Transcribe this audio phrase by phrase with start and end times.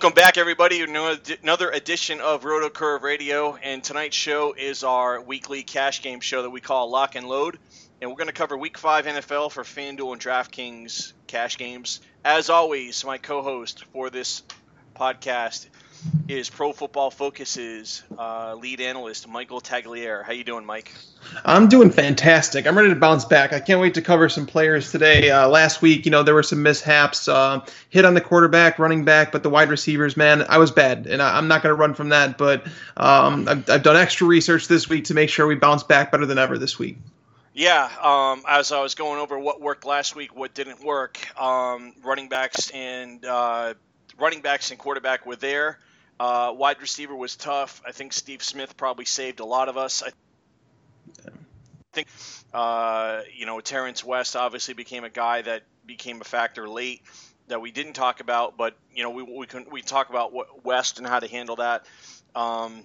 [0.00, 0.80] Welcome back, everybody.
[0.80, 6.40] Another edition of Roto Curve Radio, and tonight's show is our weekly cash game show
[6.40, 7.58] that we call Lock and Load,
[8.00, 12.00] and we're going to cover Week Five NFL for FanDuel and DraftKings cash games.
[12.24, 14.42] As always, my co-host for this
[14.96, 15.66] podcast
[16.28, 20.24] is Pro Football Focus's uh, lead analyst, Michael Tagliere.
[20.24, 20.92] How you doing, Mike?
[21.44, 22.66] I'm doing fantastic.
[22.66, 23.52] I'm ready to bounce back.
[23.52, 25.30] I can't wait to cover some players today.
[25.30, 27.28] Uh, last week, you know, there were some mishaps.
[27.28, 31.06] Uh, hit on the quarterback, running back, but the wide receivers, man, I was bad,
[31.06, 32.38] and I, am not going to run from that.
[32.38, 36.12] But um, I've, I've done extra research this week to make sure we bounce back
[36.12, 36.98] better than ever this week.
[37.52, 41.92] Yeah, um, as I was going over what worked last week, what didn't work, um,
[42.02, 43.74] running backs and uh,
[44.18, 45.78] running backs and quarterback were there.
[46.20, 47.80] Uh, wide receiver was tough.
[47.86, 50.02] I think Steve Smith probably saved a lot of us.
[50.02, 50.10] I
[51.94, 52.08] think,
[52.52, 57.00] uh, you know, Terrance West obviously became a guy that became a factor late
[57.48, 60.62] that we didn't talk about, but you know, we we can we talk about what
[60.62, 61.86] West and how to handle that.
[62.34, 62.84] Um,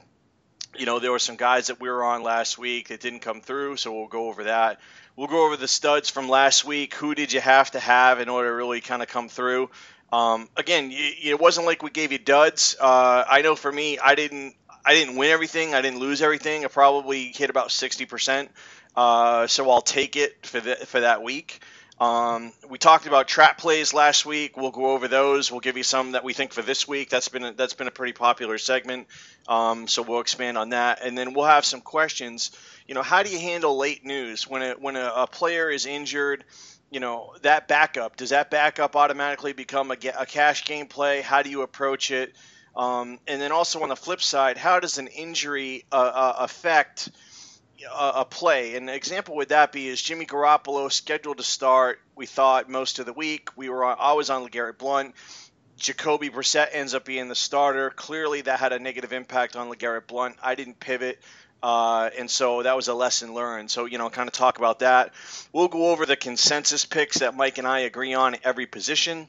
[0.77, 3.41] you know, there were some guys that we were on last week that didn't come
[3.41, 4.79] through, so we'll go over that.
[5.17, 6.93] We'll go over the studs from last week.
[6.95, 9.69] Who did you have to have in order to really kind of come through?
[10.15, 12.77] Um, again, it wasn't like we gave you duds.
[12.79, 15.73] Uh, I know for me, I didn't I didn't win everything.
[15.73, 16.63] I didn't lose everything.
[16.63, 18.49] I probably hit about sixty percent.
[18.95, 21.59] Uh, so I'll take it for the, for that week.
[21.99, 24.55] Um, we talked about trap plays last week.
[24.55, 25.51] We'll go over those.
[25.51, 27.09] We'll give you some that we think for this week.
[27.09, 29.07] That's been a, that's been a pretty popular segment.
[29.49, 32.51] Um, so we'll expand on that, and then we'll have some questions.
[32.87, 35.85] You know, how do you handle late news when a, when a, a player is
[35.85, 36.43] injured?
[36.91, 41.41] You know that backup does that backup automatically become a, a cash game play how
[41.41, 42.33] do you approach it
[42.75, 47.09] um, and then also on the flip side how does an injury uh, uh, affect
[47.91, 52.25] a, a, play an example would that be is jimmy garoppolo scheduled to start we
[52.25, 55.15] thought most of the week we were always on LeGarrette Blount
[55.77, 57.89] Jacoby Brissett ends up being the starter.
[57.89, 60.37] Clearly, that had a negative impact on LeGarrette Blount.
[60.41, 61.21] I didn't pivot.
[61.63, 63.71] Uh, and so that was a lesson learned.
[63.71, 65.13] So, you know, kind of talk about that.
[65.51, 69.27] We'll go over the consensus picks that Mike and I agree on every position.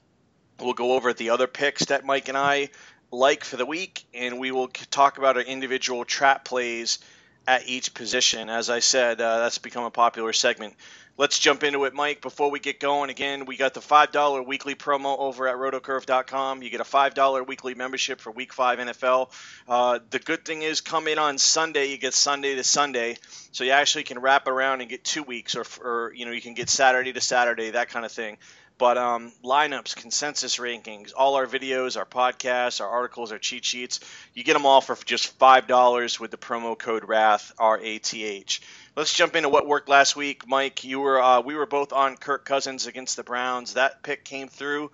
[0.60, 2.70] We'll go over the other picks that Mike and I
[3.10, 6.98] like for the week, and we will talk about our individual trap plays
[7.46, 8.48] at each position.
[8.50, 10.74] As I said, uh, that's become a popular segment
[11.16, 12.20] let's jump into it, Mike.
[12.20, 16.62] Before we get going, again, we got the $5 weekly promo over at rotocurve.com.
[16.62, 19.30] You get a $5 weekly membership for week five NFL.
[19.68, 23.16] Uh, the good thing is, come in on Sunday, you get Sunday to Sunday.
[23.52, 26.42] So you actually can wrap around and get two weeks, or, or you know, you
[26.42, 28.38] can get Saturday to Saturday, that kind of thing.
[28.78, 34.00] But um, lineups, consensus rankings, all our videos, our podcasts, our articles, our cheat sheets,
[34.34, 38.25] you get them all for just $5 with the promo code RATH, R A T
[38.25, 38.60] H.
[38.94, 40.47] Let's jump into what worked last week.
[40.47, 43.75] Mike, you were uh, we were both on Kirk Cousins against the Browns.
[43.75, 44.91] That pick came through.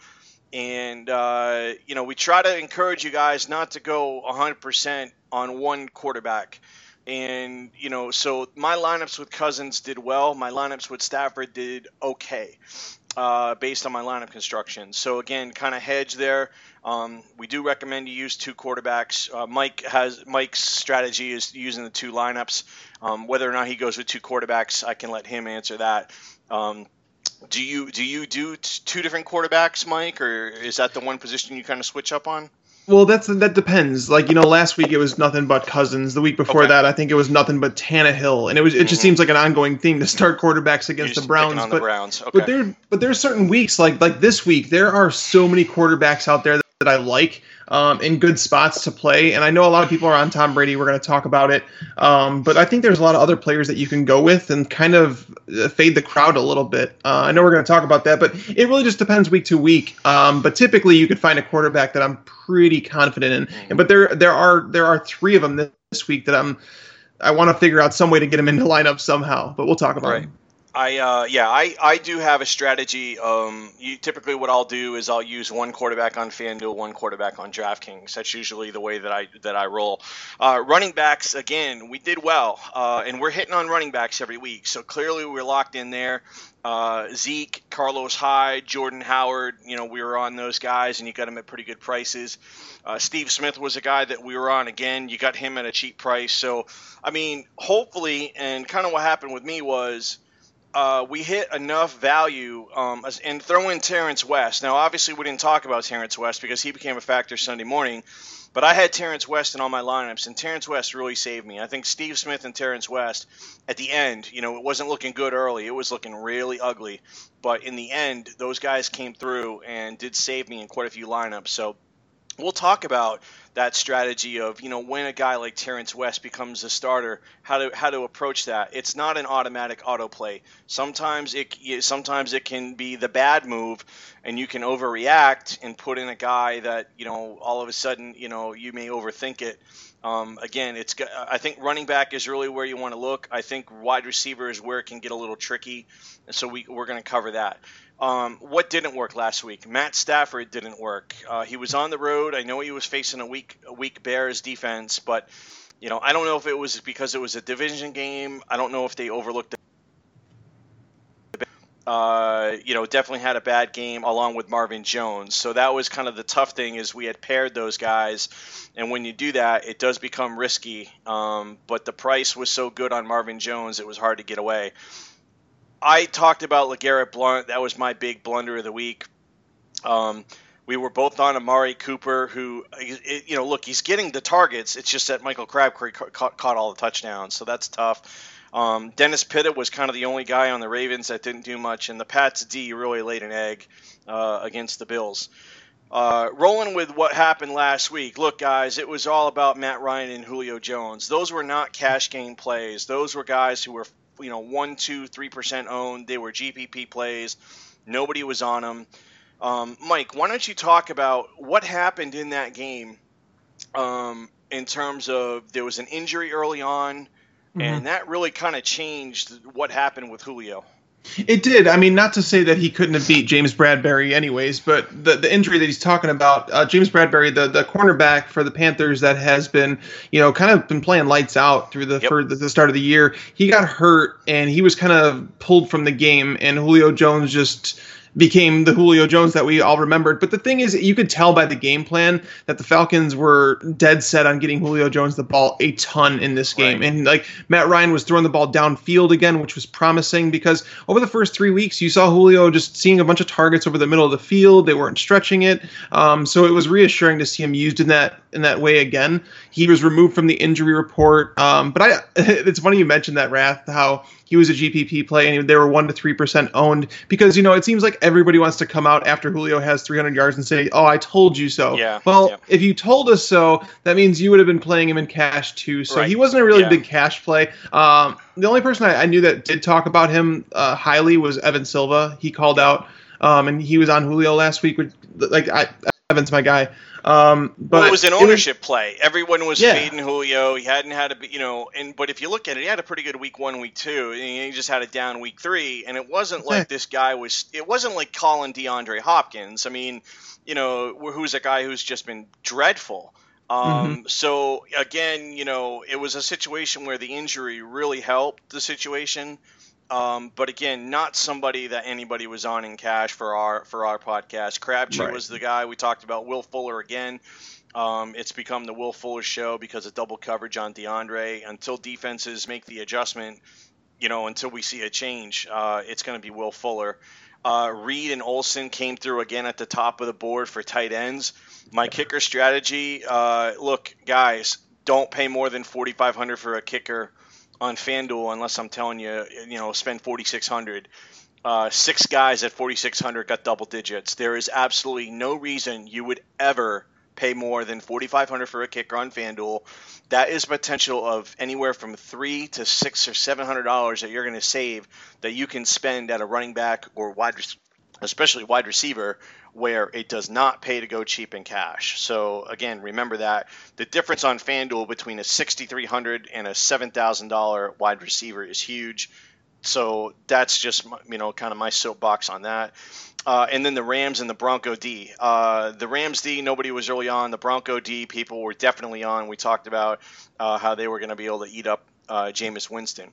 [0.52, 5.58] And, uh, you know, we try to encourage you guys not to go 100% on
[5.58, 6.60] one quarterback.
[7.06, 10.34] And, you know, so my lineups with Cousins did well.
[10.34, 12.58] My lineups with Stafford did okay
[13.16, 14.92] uh, based on my lineup construction.
[14.92, 16.50] So again, kind of hedge there.
[16.84, 19.32] Um, we do recommend you use two quarterbacks.
[19.32, 22.64] Uh, Mike has Mike's strategy is using the two lineups.
[23.00, 26.10] Um, whether or not he goes with two quarterbacks, I can let him answer that.
[26.50, 26.86] Um,
[27.50, 31.18] do you do you do t- two different quarterbacks, Mike, or is that the one
[31.18, 32.50] position you kind of switch up on?
[32.92, 34.10] Well, that's that depends.
[34.10, 36.12] Like you know, last week it was nothing but Cousins.
[36.12, 36.68] The week before okay.
[36.68, 39.00] that, I think it was nothing but Tannehill, and it was it just mm-hmm.
[39.00, 41.56] seems like an ongoing theme to start quarterbacks against the Browns.
[41.56, 42.20] but, the Browns.
[42.20, 42.30] Okay.
[42.34, 46.28] but there but there's certain weeks like like this week there are so many quarterbacks
[46.28, 49.32] out there that, I like um, in good spots to play.
[49.32, 50.76] And I know a lot of people are on Tom Brady.
[50.76, 51.64] We're going to talk about it.
[51.96, 54.50] Um, but I think there's a lot of other players that you can go with
[54.50, 56.90] and kind of uh, fade the crowd a little bit.
[57.04, 59.46] Uh, I know we're going to talk about that, but it really just depends week
[59.46, 59.96] to week.
[60.06, 63.46] Um, but typically, you could find a quarterback that I'm pretty confident in.
[63.46, 63.76] Mm-hmm.
[63.76, 66.58] But there there are there are three of them this week that I'm.
[67.20, 69.76] I want to figure out some way to get them into lineup somehow, but we'll
[69.76, 70.28] talk about right.
[70.74, 73.18] I uh, yeah, I, I do have a strategy.
[73.18, 77.38] Um, you, typically, what I'll do is I'll use one quarterback on FanDuel, one quarterback
[77.38, 78.14] on DraftKings.
[78.14, 80.00] That's usually the way that I that I roll.
[80.40, 84.38] Uh, running backs, again, we did well, uh, and we're hitting on running backs every
[84.38, 84.66] week.
[84.66, 86.22] So clearly, we're locked in there.
[86.64, 89.56] Uh, Zeke, Carlos Hyde, Jordan Howard.
[89.66, 92.38] You know, we were on those guys, and you got them at pretty good prices.
[92.82, 95.10] Uh, Steve Smith was a guy that we were on again.
[95.10, 96.32] You got him at a cheap price.
[96.32, 96.66] So,
[97.04, 100.16] I mean, hopefully, and kind of what happened with me was
[100.74, 104.62] uh, we hit enough value um, and throw in Terrance West.
[104.62, 108.02] Now, obviously, we didn't talk about Terrance West because he became a factor Sunday morning.
[108.54, 111.58] But I had Terrance West in all my lineups, and Terrance West really saved me.
[111.58, 113.26] I think Steve Smith and Terrance West
[113.66, 115.66] at the end, you know, it wasn't looking good early.
[115.66, 117.00] It was looking really ugly.
[117.40, 120.90] But in the end, those guys came through and did save me in quite a
[120.90, 121.48] few lineups.
[121.48, 121.76] So
[122.38, 123.22] we'll talk about
[123.54, 127.58] that strategy of you know when a guy like Terrance West becomes a starter, how
[127.58, 128.70] to how to approach that.
[128.72, 130.40] It's not an automatic autoplay.
[130.66, 133.84] Sometimes it sometimes it can be the bad move,
[134.24, 137.72] and you can overreact and put in a guy that you know all of a
[137.72, 139.60] sudden you know you may overthink it.
[140.04, 140.96] Um, again, it's
[141.30, 143.28] I think running back is really where you want to look.
[143.30, 145.86] I think wide receiver is where it can get a little tricky,
[146.30, 147.60] so we we're going to cover that.
[148.02, 149.68] Um, what didn't work last week?
[149.68, 151.14] Matt Stafford didn't work.
[151.28, 152.34] Uh, he was on the road.
[152.34, 155.28] I know he was facing a weak, a weak Bears defense, but
[155.80, 158.42] you know I don't know if it was because it was a division game.
[158.48, 159.54] I don't know if they overlooked.
[161.86, 165.36] Uh, you know, definitely had a bad game along with Marvin Jones.
[165.36, 168.28] So that was kind of the tough thing is we had paired those guys,
[168.76, 170.88] and when you do that, it does become risky.
[171.06, 174.38] Um, but the price was so good on Marvin Jones, it was hard to get
[174.38, 174.72] away.
[175.82, 177.48] I talked about LeGarrette Blount.
[177.48, 179.06] That was my big blunder of the week.
[179.84, 180.24] Um,
[180.64, 184.76] we were both on Amari Cooper, who, you know, look, he's getting the targets.
[184.76, 188.40] It's just that Michael Crabtree caught, caught all the touchdowns, so that's tough.
[188.52, 191.58] Um, Dennis Pitta was kind of the only guy on the Ravens that didn't do
[191.58, 193.66] much, and the Pats D really laid an egg
[194.06, 195.30] uh, against the Bills.
[195.90, 198.16] Uh, rolling with what happened last week.
[198.16, 201.08] Look, guys, it was all about Matt Ryan and Julio Jones.
[201.08, 202.86] Those were not cash game plays.
[202.86, 203.86] Those were guys who were
[204.20, 206.06] you know one, two, three percent owned.
[206.06, 207.36] They were GPP plays.
[207.86, 208.86] Nobody was on them.
[209.40, 212.96] Um, Mike, why don't you talk about what happened in that game
[213.74, 217.60] um, in terms of there was an injury early on, mm-hmm.
[217.60, 220.64] and that really kind of changed what happened with Julio.
[221.26, 221.66] It did.
[221.66, 225.16] I mean, not to say that he couldn't have beat James Bradberry anyways, but the,
[225.16, 229.00] the injury that he's talking about, uh, James Bradberry, the, the cornerback for the Panthers
[229.00, 229.78] that has been,
[230.10, 232.08] you know, kind of been playing lights out through the yep.
[232.08, 235.68] for the start of the year, he got hurt and he was kind of pulled
[235.68, 237.80] from the game, and Julio Jones just
[238.16, 240.20] became the Julio Jones that we all remembered.
[240.20, 243.56] But the thing is, you could tell by the game plan that the Falcons were
[243.76, 246.80] dead set on getting Julio Jones the ball a ton in this game.
[246.80, 246.88] Right.
[246.88, 251.00] And like Matt Ryan was throwing the ball downfield again, which was promising because over
[251.00, 253.86] the first three weeks, you saw Julio just seeing a bunch of targets over the
[253.86, 254.66] middle of the field.
[254.66, 255.62] They weren't stretching it.
[255.92, 259.22] Um, so it was reassuring to see him used in that in that way again.
[259.50, 261.38] He was removed from the injury report.
[261.38, 265.36] Um, but I, it's funny you mentioned that, Rath, how he was a GPP play
[265.36, 268.38] and they were one to three percent owned because you know it seems like everybody
[268.38, 271.50] wants to come out after Julio has 300 yards and say, "Oh, I told you
[271.50, 272.00] so." Yeah.
[272.06, 272.36] Well, yeah.
[272.48, 275.54] if you told us so, that means you would have been playing him in cash
[275.54, 275.84] too.
[275.84, 276.08] So right.
[276.08, 276.70] he wasn't a really yeah.
[276.70, 277.48] big cash play.
[277.74, 281.36] Um, the only person I, I, knew that did talk about him uh, highly was
[281.36, 282.16] Evan Silva.
[282.18, 282.88] He called out,
[283.20, 284.78] um, and he was on Julio last week.
[284.78, 285.68] Which, like I,
[286.08, 286.70] Evan's my guy.
[287.04, 288.96] Um, but well, it was an ownership was, play.
[289.00, 289.74] Everyone was yeah.
[289.74, 290.54] fading Julio.
[290.54, 292.78] He hadn't had a, you know, and but if you look at it, he had
[292.78, 295.84] a pretty good week one, week two, and he just had a down week three.
[295.86, 297.46] And it wasn't like this guy was.
[297.52, 299.66] It wasn't like calling DeAndre Hopkins.
[299.66, 300.02] I mean,
[300.46, 303.12] you know, who's a guy who's just been dreadful.
[303.50, 304.06] Um, mm-hmm.
[304.06, 309.38] So again, you know, it was a situation where the injury really helped the situation.
[309.92, 313.98] Um, but again, not somebody that anybody was on in cash for our for our
[313.98, 314.58] podcast.
[314.58, 315.12] Crabtree right.
[315.12, 316.26] was the guy we talked about.
[316.26, 317.20] Will Fuller again.
[317.74, 321.46] Um, it's become the Will Fuller show because of double coverage on DeAndre.
[321.46, 323.40] Until defenses make the adjustment,
[324.00, 326.98] you know, until we see a change, uh, it's going to be Will Fuller.
[327.44, 330.92] Uh, Reed and Olson came through again at the top of the board for tight
[330.92, 331.34] ends.
[331.70, 333.02] My kicker strategy.
[333.06, 334.56] Uh, look, guys,
[334.86, 337.12] don't pay more than forty five hundred for a kicker
[337.62, 340.88] on FanDuel unless I'm telling you, you know, spend 4,600.
[341.44, 344.16] Uh, six guys at 4,600 got double digits.
[344.16, 348.96] There is absolutely no reason you would ever pay more than 4,500 for a kicker
[348.96, 349.60] on FanDuel.
[350.08, 354.24] That is potential of anywhere from three to six or seven hundred dollars that you're
[354.24, 354.88] going to save
[355.20, 357.34] that you can spend at a running back or wide,
[358.02, 359.18] especially wide receiver
[359.52, 362.00] where it does not pay to go cheap in cash.
[362.00, 368.02] So again, remember that the difference on FanDuel between a 6,300 and a $7,000 wide
[368.02, 369.10] receiver is huge.
[369.62, 372.74] So that's just you know kind of my soapbox on that.
[373.24, 375.12] Uh, and then the Rams and the Bronco D.
[375.18, 377.30] Uh, the Rams D, nobody was really on.
[377.30, 379.28] The Bronco D, people were definitely on.
[379.28, 380.00] We talked about
[380.40, 383.10] uh, how they were going to be able to eat up uh, Jameis Winston.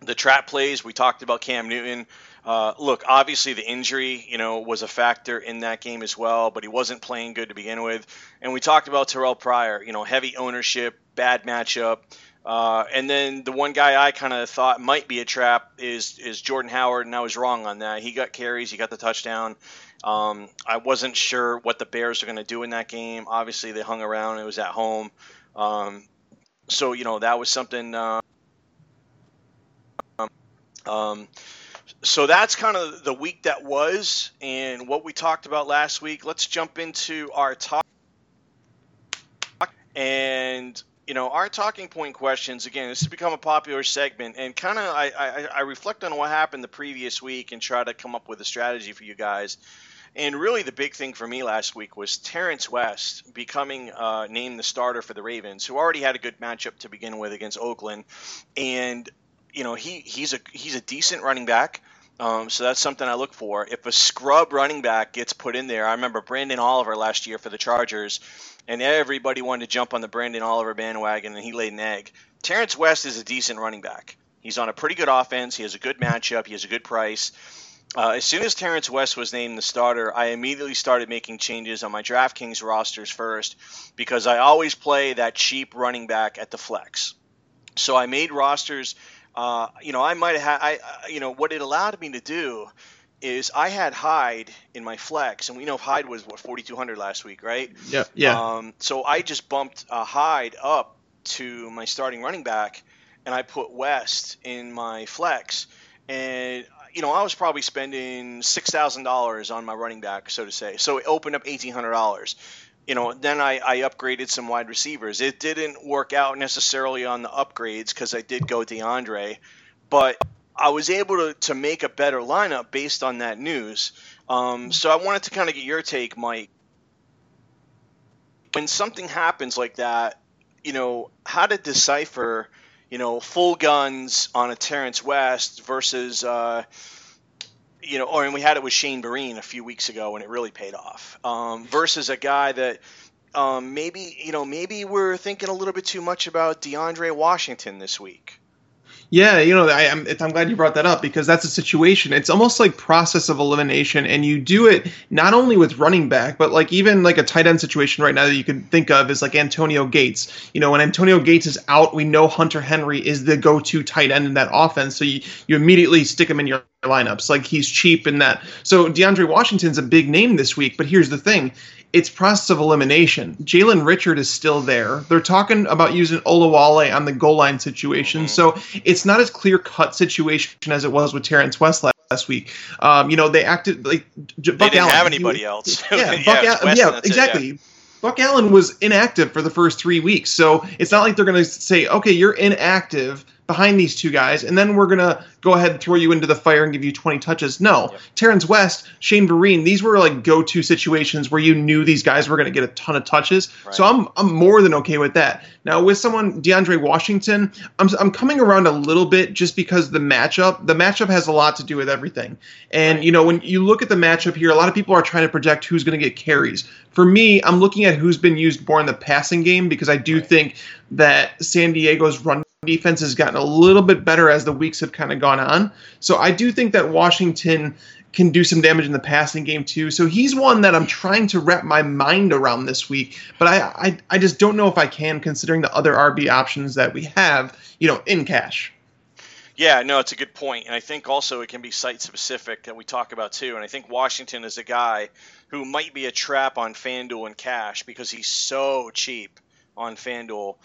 [0.00, 2.06] The trap plays, we talked about Cam Newton.
[2.44, 6.50] Uh, look, obviously the injury, you know, was a factor in that game as well,
[6.50, 8.06] but he wasn't playing good to begin with.
[8.42, 12.00] And we talked about Terrell Pryor, you know, heavy ownership, bad matchup.
[12.44, 16.18] Uh, and then the one guy I kind of thought might be a trap is
[16.18, 18.02] is Jordan Howard, and I was wrong on that.
[18.02, 19.56] He got carries, he got the touchdown.
[20.02, 23.24] Um, I wasn't sure what the Bears are going to do in that game.
[23.28, 24.40] Obviously, they hung around.
[24.40, 25.10] It was at home,
[25.56, 26.04] um,
[26.68, 27.94] so you know that was something.
[27.94, 28.20] Uh,
[30.84, 31.28] um,
[32.04, 36.24] so that's kind of the week that was and what we talked about last week.
[36.24, 37.84] Let's jump into our talk.
[39.96, 42.88] And you know, our talking point questions again.
[42.88, 46.30] This has become a popular segment, and kind of I, I, I reflect on what
[46.30, 49.58] happened the previous week and try to come up with a strategy for you guys.
[50.16, 54.58] And really, the big thing for me last week was Terrance West becoming uh, named
[54.58, 57.58] the starter for the Ravens, who already had a good matchup to begin with against
[57.58, 58.04] Oakland,
[58.56, 59.08] and
[59.52, 61.82] you know he he's a he's a decent running back.
[62.20, 63.66] Um, so that's something I look for.
[63.66, 67.38] If a scrub running back gets put in there, I remember Branden Oliver last year
[67.38, 68.20] for the Chargers,
[68.68, 72.12] and everybody wanted to jump on the Branden Oliver bandwagon, and he laid an egg.
[72.42, 74.16] Terrance West is a decent running back.
[74.40, 75.56] He's on a pretty good offense.
[75.56, 76.46] He has a good matchup.
[76.46, 77.32] He has a good price.
[77.96, 81.82] Uh, as soon as Terrance West was named the starter, I immediately started making changes
[81.82, 83.56] on my DraftKings rosters first
[83.96, 87.14] because I always play that cheap running back at the flex.
[87.76, 88.94] So I made rosters
[89.36, 92.68] uh, you know, I might have, I, you know, what it allowed me to do
[93.20, 97.24] is I had Hyde in my flex, and we know Hyde was what 4,200 last
[97.24, 97.72] week, right?
[97.88, 98.38] Yeah, yeah.
[98.38, 102.82] Um, so I just bumped uh, Hyde up to my starting running back,
[103.24, 105.66] and I put West in my flex,
[106.08, 110.44] and you know I was probably spending six thousand dollars on my running back, so
[110.44, 110.76] to say.
[110.76, 112.36] So it opened up eighteen hundred dollars
[112.86, 115.20] you know, then I, I upgraded some wide receivers.
[115.20, 119.38] It didn't work out necessarily on the upgrades because I did go DeAndre,
[119.88, 120.16] but
[120.54, 123.92] I was able to, to make a better lineup based on that news.
[124.28, 126.50] Um, so I wanted to kind of get your take, Mike.
[128.52, 130.20] When something happens like that,
[130.62, 132.48] you know, how to decipher,
[132.90, 136.64] you know, full guns on a Terrance West versus, uh,
[137.86, 140.24] you know, or and we had it with Shane Vereen a few weeks ago, and
[140.24, 141.18] it really paid off.
[141.24, 142.80] Um, versus a guy that
[143.34, 147.78] um, maybe you know maybe we're thinking a little bit too much about DeAndre Washington
[147.78, 148.40] this week.
[149.10, 151.48] Yeah, you know, I, am I'm, I'm glad you brought that up because that's a
[151.48, 152.12] situation.
[152.12, 156.38] It's almost like process of elimination, and you do it not only with running back,
[156.38, 159.10] but like even like a tight end situation right now that you can think of
[159.10, 160.50] is like Antonio Gates.
[160.52, 164.10] You know, when Antonio Gates is out, we know Hunter Henry is the go-to tight
[164.10, 167.28] end in that offense, so you you immediately stick him in your lineups.
[167.28, 168.42] Like he's cheap in that.
[168.62, 171.52] So DeAndre Washington's a big name this week, but here's the thing.
[171.92, 173.36] It's process of elimination.
[173.44, 175.00] Jalen Richard is still there.
[175.08, 178.22] They're talking about using Olawale on the goal line situation.
[178.22, 178.28] Mm-hmm.
[178.28, 182.52] So it's not as clear cut situation as it was with Terrance West last week.
[182.80, 185.84] Um, you know, they acted like they Buck didn't Allen, have anybody else.
[185.90, 187.50] Yeah, Buck yeah, Al- yeah exactly.
[187.50, 187.58] It, yeah.
[188.00, 191.42] Buck Allen was inactive for the first three weeks, so it's not like they're going
[191.42, 195.72] to say, "Okay, you're inactive behind these two guys, and then we're gonna go ahead
[195.72, 197.60] and throw you into the fire and give you 20 touches.
[197.60, 198.00] No, yep.
[198.14, 202.36] Terrance West, Shane Vereen, these were like go-to situations where you knew these guys were
[202.36, 203.52] gonna get a ton of touches.
[203.66, 203.74] Right.
[203.74, 205.44] So I'm I'm more than okay with that.
[205.64, 209.98] Now with someone DeAndre Washington, I'm I'm coming around a little bit just because the
[209.98, 212.38] matchup the matchup has a lot to do with everything.
[212.70, 213.04] And right.
[213.04, 215.24] you know when you look at the matchup here, a lot of people are trying
[215.24, 216.64] to project who's gonna get carries.
[216.92, 219.96] For me, I'm looking at who's been used more in the passing game because I
[219.96, 220.26] do right.
[220.26, 220.56] think
[220.92, 224.92] that San Diego's run defense has gotten a little bit better as the weeks have
[224.92, 225.72] kind of gone on.
[226.00, 227.74] So I do think that Washington
[228.12, 229.90] can do some damage in the passing game too.
[229.90, 233.60] So he's one that I'm trying to wrap my mind around this week, but I
[233.60, 237.04] I, I just don't know if I can considering the other RB options that we
[237.16, 238.72] have, you know, in cash.
[239.56, 240.66] Yeah, no, it's a good point.
[240.66, 243.54] And I think also it can be site specific that we talk about too.
[243.54, 245.10] And I think Washington is a guy
[245.48, 249.38] who might be a trap on FanDuel and cash because he's so cheap
[249.76, 250.56] on FanDuel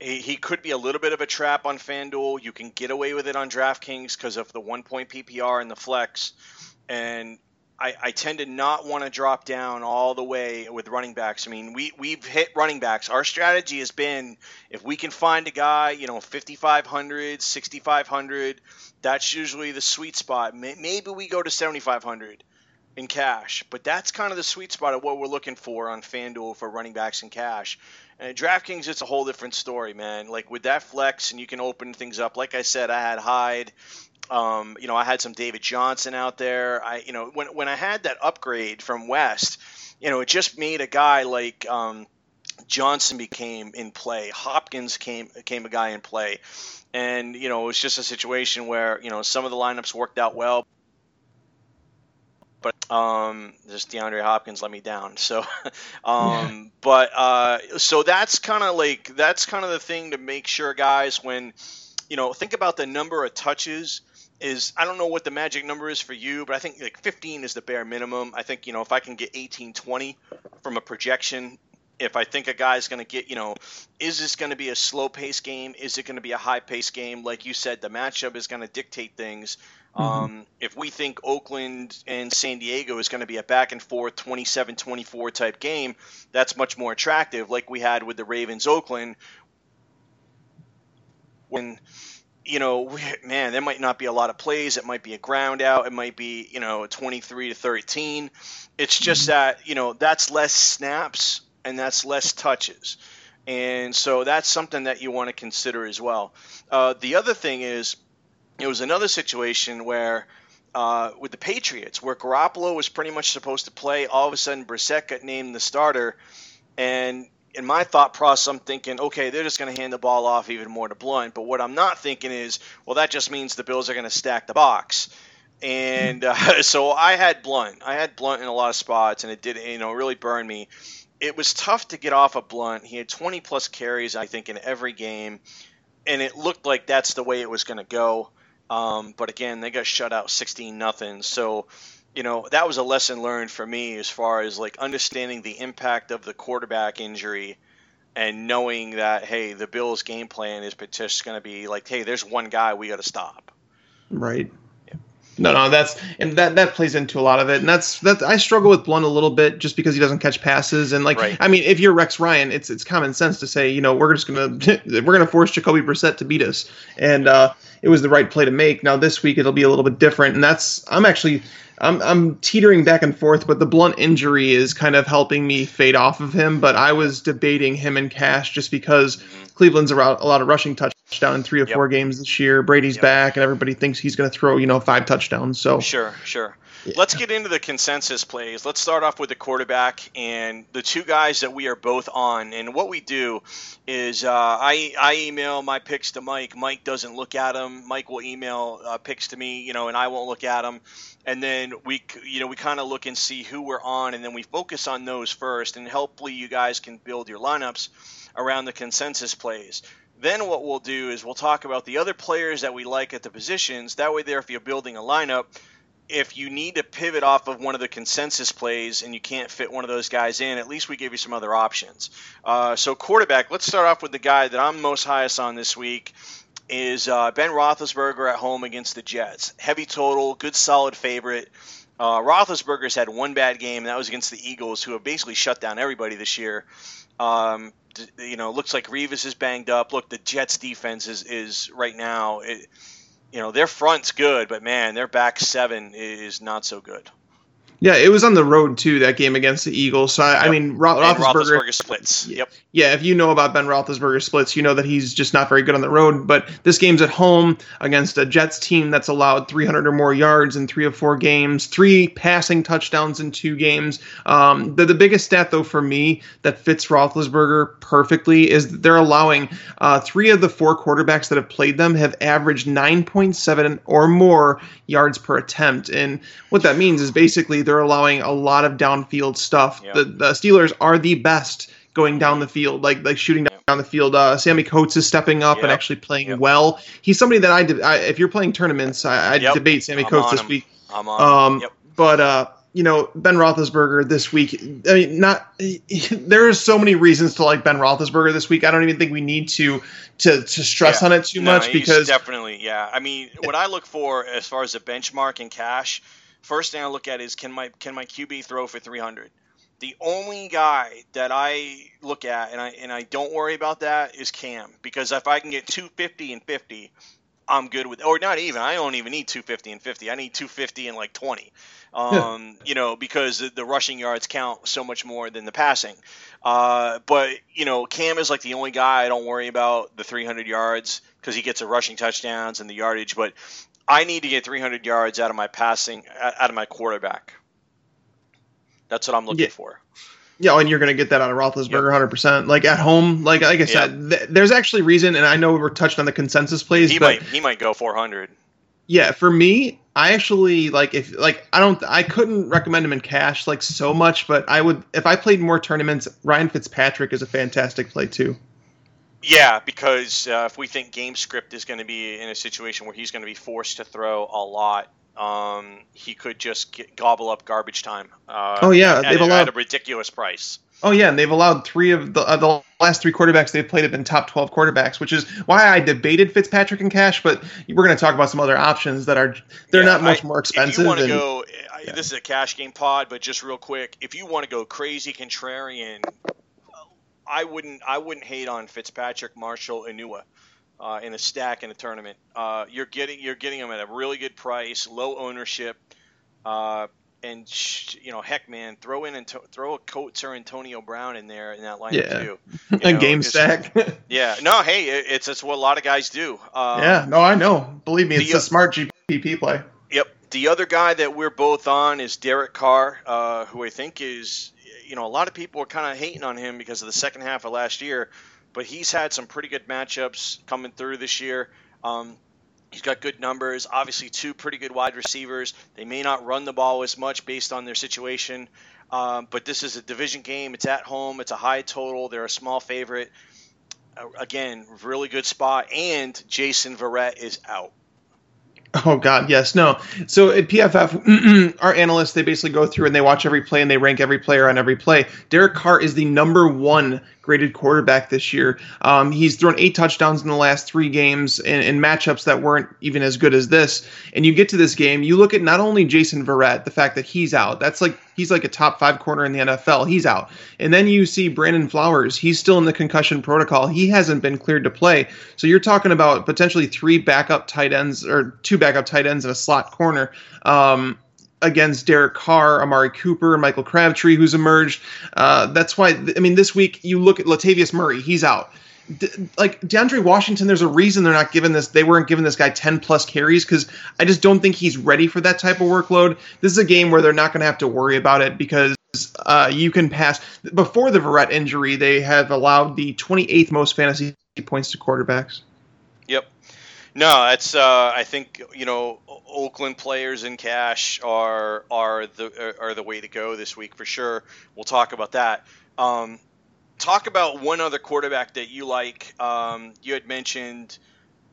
[0.00, 2.42] he, could be a little bit of a trap on FanDuel.
[2.42, 5.70] You can get away with it on DraftKings because of the one point PPR and
[5.70, 6.32] the flex.
[6.88, 7.38] And
[7.78, 11.46] I, I, tend to not want to drop down all the way with running backs.
[11.46, 13.10] I mean, we, we've hit running backs.
[13.10, 14.36] Our strategy has been
[14.70, 18.60] if we can find a guy, you know, 5,500, 6,500,
[19.02, 20.54] that's usually the sweet spot.
[20.54, 22.44] Maybe we go to 7,500
[22.96, 26.00] in cash, but that's kind of the sweet spot of what we're looking for on
[26.00, 27.78] FanDuel for running backs in cash.
[28.18, 30.28] And DraftKings, it's a whole different story, man.
[30.28, 32.36] Like with that flex, and you can open things up.
[32.36, 33.72] Like I said, I had Hyde.
[34.30, 36.82] Um, you know, I had some David Johnson out there.
[36.84, 39.58] I, you know, when when I had that upgrade from West,
[40.00, 42.06] you know, it just made a guy like um,
[42.66, 44.30] Johnson became in play.
[44.30, 46.38] Hopkins came came a guy in play,
[46.94, 49.94] and you know, it was just a situation where you know some of the lineups
[49.94, 50.66] worked out well,
[52.66, 55.16] but um, just DeAndre Hopkins let me down.
[55.16, 55.40] So,
[56.04, 56.64] um, yeah.
[56.80, 60.74] but uh, so that's kind of like that's kind of the thing to make sure,
[60.74, 61.52] guys, when
[62.10, 64.00] you know think about the number of touches.
[64.38, 67.00] Is I don't know what the magic number is for you, but I think like
[67.00, 68.34] 15 is the bare minimum.
[68.36, 70.14] I think you know if I can get 18, 20
[70.62, 71.56] from a projection
[71.98, 73.54] if I think a guy's going to get, you know,
[73.98, 75.74] is this going to be a slow pace game?
[75.78, 77.22] Is it going to be a high pace game?
[77.22, 79.56] Like you said, the matchup is going to dictate things.
[79.96, 80.02] Mm-hmm.
[80.02, 83.82] Um, if we think Oakland and San Diego is going to be a back and
[83.82, 85.96] forth 27 24 type game,
[86.32, 89.16] that's much more attractive, like we had with the Ravens Oakland.
[91.48, 91.78] When
[92.44, 94.76] you know, man, there might not be a lot of plays.
[94.76, 95.86] It might be a ground out.
[95.86, 98.30] It might be, you know, 23 to 13.
[98.78, 99.30] It's just mm-hmm.
[99.30, 102.96] that, you know, that's less snaps and that's less touches.
[103.46, 106.32] And so that's something that you want to consider as well.
[106.70, 107.96] Uh, the other thing is,
[108.58, 110.26] it was another situation where
[110.74, 114.36] uh, with the Patriots, where Garoppolo was pretty much supposed to play, all of a
[114.36, 116.16] sudden Brissett got named the starter,
[116.76, 120.26] and in my thought process, I'm thinking, okay, they're just going to hand the ball
[120.26, 121.32] off even more to Blount.
[121.32, 124.10] But what I'm not thinking is, well, that just means the Bills are going to
[124.10, 125.08] stack the box.
[125.62, 127.82] And uh, so I had Blount.
[127.84, 130.46] I had Blount in a lot of spots, and it did, you know, really burn
[130.46, 130.68] me
[131.20, 132.84] it was tough to get off of Blount.
[132.84, 135.40] He had 20 plus carries, I think, in every game,
[136.06, 138.30] and it looked like that's the way it was going to go.
[138.68, 141.22] Um, but again, they got shut out 16 nothing.
[141.22, 141.66] So,
[142.14, 145.58] you know, that was a lesson learned for me as far as like understanding the
[145.60, 147.58] impact of the quarterback injury
[148.16, 152.02] and knowing that hey, the Bills' game plan is just going to be like, hey,
[152.02, 153.52] there's one guy we got to stop.
[154.10, 154.50] Right.
[155.38, 158.22] No, no, that's and that that plays into a lot of it, and that's that.
[158.22, 161.18] I struggle with Blount a little bit just because he doesn't catch passes, and like
[161.18, 161.36] right.
[161.40, 164.14] I mean, if you're Rex Ryan, it's it's common sense to say, you know, we're
[164.14, 164.58] just gonna
[165.02, 167.52] we're gonna force Jacoby Brissett to beat us, and uh,
[167.82, 168.82] it was the right play to make.
[168.82, 171.42] Now this week it'll be a little bit different, and that's I'm actually
[171.78, 175.64] I'm I'm teetering back and forth, but the blunt injury is kind of helping me
[175.64, 176.60] fade off of him.
[176.60, 179.44] But I was debating him and Cash just because mm-hmm.
[179.54, 181.74] Cleveland's around a lot of rushing touchdown in three or yep.
[181.74, 182.62] four games this year.
[182.62, 183.02] Brady's yep.
[183.02, 185.60] back, and everybody thinks he's going to throw you know five touchdowns.
[185.60, 186.56] So sure, sure.
[186.86, 186.94] Yeah.
[186.96, 188.64] Let's get into the consensus plays.
[188.64, 192.52] Let's start off with the quarterback and the two guys that we are both on.
[192.52, 193.42] And what we do
[193.88, 196.56] is uh, I, I email my picks to Mike.
[196.56, 197.65] Mike doesn't look at them.
[197.68, 200.80] Mike will email uh, picks to me, you know, and I won't look at them.
[201.24, 204.24] And then we, you know, we kind of look and see who we're on, and
[204.24, 205.76] then we focus on those first.
[205.76, 207.88] And hopefully, you guys can build your lineups
[208.36, 209.82] around the consensus plays.
[210.20, 213.22] Then what we'll do is we'll talk about the other players that we like at
[213.22, 213.96] the positions.
[213.96, 215.46] That way, there, if you're building a lineup,
[216.08, 219.50] if you need to pivot off of one of the consensus plays and you can't
[219.50, 222.10] fit one of those guys in, at least we give you some other options.
[222.44, 225.76] Uh, so quarterback, let's start off with the guy that I'm most highest on this
[225.76, 226.14] week
[226.68, 229.54] is uh, Ben Roethlisberger at home against the Jets.
[229.58, 231.48] Heavy total, good solid favorite.
[231.98, 235.34] Uh, Roethlisberger's had one bad game, and that was against the Eagles, who have basically
[235.34, 236.64] shut down everybody this year.
[237.18, 237.72] Um,
[238.18, 239.92] you know, looks like Revis is banged up.
[239.92, 242.40] Look, the Jets defense is, is right now.
[242.40, 242.66] It,
[243.32, 247.10] you know, their front's good, but man, their back seven is not so good.
[247.80, 249.00] Yeah, it was on the road too.
[249.00, 250.14] That game against the Eagles.
[250.14, 250.42] So I, yep.
[250.44, 252.26] I mean, Ro- Roethlisberger, Roethlisberger splits.
[252.26, 252.50] Yep.
[252.72, 255.62] Yeah, if you know about Ben Roethlisberger splits, you know that he's just not very
[255.62, 256.26] good on the road.
[256.26, 260.56] But this game's at home against a Jets team that's allowed 300 or more yards
[260.56, 264.00] in three of four games, three passing touchdowns in two games.
[264.24, 269.48] Um, the the biggest stat though for me that fits Roethlisberger perfectly is they're allowing
[269.78, 274.60] uh, three of the four quarterbacks that have played them have averaged 9.7 or more
[274.86, 279.36] yards per attempt, and what that means is basically they're allowing a lot of downfield
[279.36, 279.82] stuff.
[279.84, 279.94] Yep.
[279.94, 283.78] The, the Steelers are the best going down the field, like like shooting down, yep.
[283.78, 284.14] the field.
[284.14, 285.64] Uh, Sammie Coates is stepping up yep.
[285.64, 286.80] and actually playing well.
[287.02, 290.10] He's somebody that I, de- I, if you're playing tournaments, I, I debate Sammie I'm
[290.10, 290.48] Coates this him.
[290.48, 290.66] week.
[290.90, 291.62] I'm on.
[291.62, 294.60] Um, but uh, you know Ben Roethlisberger this week.
[294.88, 295.52] I mean, not
[296.12, 298.64] there are so many reasons to like Ben Roethlisberger this week.
[298.64, 299.82] I don't even think we need to
[300.18, 301.06] to to stress yeah.
[301.06, 302.88] on it too no, much because definitely, yeah.
[302.92, 306.02] I mean, what I look for as far as a benchmark in cash
[306.46, 309.30] first thing I look at is can my can my QB throw for 300?
[309.80, 314.14] The only guy that I look at and I and I don't worry about that
[314.14, 316.90] is Cam because if I can get 250 and 50,
[317.48, 320.10] I'm good with or not even I don't even need 250 and 50.
[320.10, 321.52] I need 250 and like 20.
[321.94, 325.94] Um, you know, because the, the, rushing yards count so much more than the passing.
[326.42, 330.04] Uh, but you know, Cam is like the only guy I don't worry about the
[330.04, 333.16] 300 yards because he gets the rushing touchdowns and the yardage.
[333.16, 333.32] But
[333.88, 337.34] I need to get 300 yards out of my passing, out of my quarterback.
[338.88, 339.48] That's what I'm looking yeah.
[339.48, 339.80] for.
[340.38, 342.46] Yeah, oh, and you're going to get that out of Roethlisberger, hundred percent.
[342.46, 344.10] Like at home, like like I said, yep.
[344.10, 346.90] th- there's actually reason, and I know we're touched on the consensus plays.
[346.90, 348.28] He but might he might go 400.
[348.86, 353.00] Yeah, for me, I actually like if like I don't I couldn't recommend him in
[353.00, 356.06] cash like so much, but I would if I played more tournaments.
[356.22, 358.36] Ryan Fitzpatrick is a fantastic play too.
[359.26, 362.86] Yeah, because uh, if we think game script is going to be in a situation
[362.86, 366.94] where he's going to be forced to throw a lot, um, he could just get,
[366.94, 368.08] gobble up garbage time.
[368.28, 370.60] Uh, oh yeah, at, they've allowed, at a ridiculous price.
[370.82, 373.82] Oh yeah, and they've allowed three of the uh, the last three quarterbacks they've played
[373.82, 377.22] have been top twelve quarterbacks, which is why I debated Fitzpatrick and Cash.
[377.22, 379.34] But we're going to talk about some other options that are
[379.70, 380.74] they're yeah, not much I, more expensive.
[380.74, 381.44] If you want to go,
[381.84, 381.92] yeah.
[381.92, 384.64] this is a cash game pod, but just real quick, if you want to go
[384.64, 386.04] crazy contrarian,
[387.28, 390.22] I wouldn't I wouldn't hate on Fitzpatrick, Marshall, Enunwa.
[390.78, 393.86] Uh, in a stack in a tournament, uh, you're getting you're getting them at a
[393.86, 395.78] really good price, low ownership.
[396.44, 396.88] Uh,
[397.22, 397.50] and
[398.02, 401.52] you know, heck, man, throw in and throw a Coates or Antonio Brown in there
[401.52, 402.18] in that lineup yeah.
[402.20, 402.38] too.
[402.70, 403.74] You know, a game stack.
[404.08, 406.34] yeah, no, hey, it's it's what a lot of guys do.
[406.52, 407.80] Um, yeah, no, I know.
[407.84, 409.62] Believe me, it's the, a smart GPP play.
[409.90, 410.08] Yep.
[410.30, 414.52] The other guy that we're both on is Derek Carr, uh, who I think is,
[414.86, 416.92] you know, a lot of people are kind of hating on him because of the
[416.92, 418.10] second half of last year,
[418.52, 421.50] but he's had some pretty good matchups coming through this year.
[421.84, 422.16] Um,
[422.76, 423.66] He's got good numbers.
[423.70, 425.54] Obviously, two pretty good wide receivers.
[425.76, 428.48] They may not run the ball as much based on their situation,
[428.90, 430.52] um, but this is a division game.
[430.54, 431.20] It's at home.
[431.20, 432.08] It's a high total.
[432.08, 433.10] They're a small favorite.
[433.96, 435.72] Uh, again, really good spot.
[435.72, 437.72] And Jason Verrett is out.
[438.74, 439.78] Oh God, yes, no.
[440.06, 443.70] So at PFF, our analysts they basically go through and they watch every play and
[443.70, 445.06] they rank every player on every play.
[445.30, 448.58] Derek Carr is the number one graded quarterback this year.
[448.82, 452.68] Um, he's thrown eight touchdowns in the last three games in, in, matchups that weren't
[452.80, 453.88] even as good as this.
[454.14, 456.94] And you get to this game, you look at not only Jason Verrett, the fact
[456.94, 457.58] that he's out.
[457.58, 459.88] That's like he's like a top five corner in the NFL.
[459.88, 460.30] He's out.
[460.58, 462.16] And then you see Brandon Flowers.
[462.16, 463.66] He's still in the concussion protocol.
[463.66, 465.08] He hasn't been cleared to play.
[465.36, 469.30] So you're talking about potentially three backup tight ends or two backup tight ends in
[469.30, 470.12] a slot corner.
[470.42, 470.98] Um,
[471.42, 474.82] against Derek Carr, Amari Cooper, Michael Crabtree, who's emerged.
[475.16, 478.50] Uh, that's why, I mean, this week you look at Latavius Murray, he's out.
[479.36, 481.68] Like DeAndre Washington, there's a reason they're not giving this.
[481.68, 483.66] They weren't giving this guy 10 plus carries because
[483.98, 486.18] I just don't think he's ready for that type of workload.
[486.40, 488.76] This is a game where they're not going to have to worry about it because
[489.24, 490.20] uh, you can pass.
[490.54, 495.40] Before the Verrett injury, they have allowed the 28th most fantasy points to quarterbacks.
[496.06, 496.26] Yep.
[496.94, 497.54] No, it's.
[497.54, 503.02] Uh, I think you know Oakland players in cash are are the are the way
[503.02, 504.24] to go this week for sure.
[504.54, 505.44] We'll talk about that.
[505.76, 506.18] Um,
[506.78, 509.14] talk about one other quarterback that you like.
[509.20, 510.78] Um, you had mentioned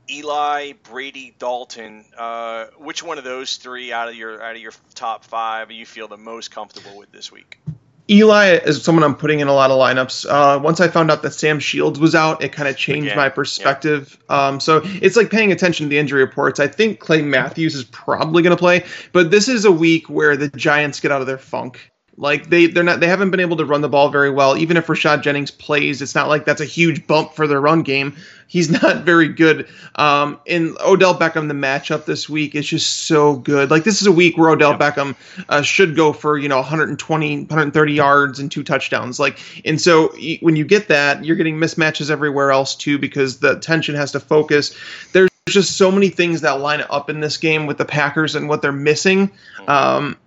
[0.10, 2.06] Eli, Brady, Dalton.
[2.18, 5.86] Uh, which one of those three out of your out of your top five you
[5.86, 7.60] feel the most comfortable with this week?
[8.10, 10.26] Eli is someone I'm putting in a lot of lineups.
[10.30, 13.18] Uh, once I found out that Sam Shields was out, it kind of changed Again,
[13.18, 14.18] my perspective.
[14.30, 14.48] Yeah.
[14.48, 16.60] Um, so it's like paying attention to the injury reports.
[16.60, 20.36] I think Clay Matthews is probably going to play, but this is a week where
[20.36, 21.93] the Giants get out of their funk.
[22.15, 24.56] Like they they're not they haven't been able to run the ball very well.
[24.56, 27.82] Even if Rashad Jennings plays, it's not like that's a huge bump for their run
[27.82, 28.15] game.
[28.47, 29.67] He's not very good.
[29.95, 33.71] Um, in Odell Beckham, the matchup this week is just so good.
[33.71, 34.91] Like this is a week where Odell yeah.
[34.91, 35.15] Beckham
[35.49, 39.19] uh, should go for you know 120, 130 yards and two touchdowns.
[39.19, 43.58] Like and so when you get that, you're getting mismatches everywhere else too because the
[43.58, 44.78] attention has to focus.
[45.13, 48.47] There's just so many things that line up in this game with the Packers and
[48.47, 49.30] what they're missing.
[49.30, 49.69] Mm-hmm.
[49.69, 50.17] Um,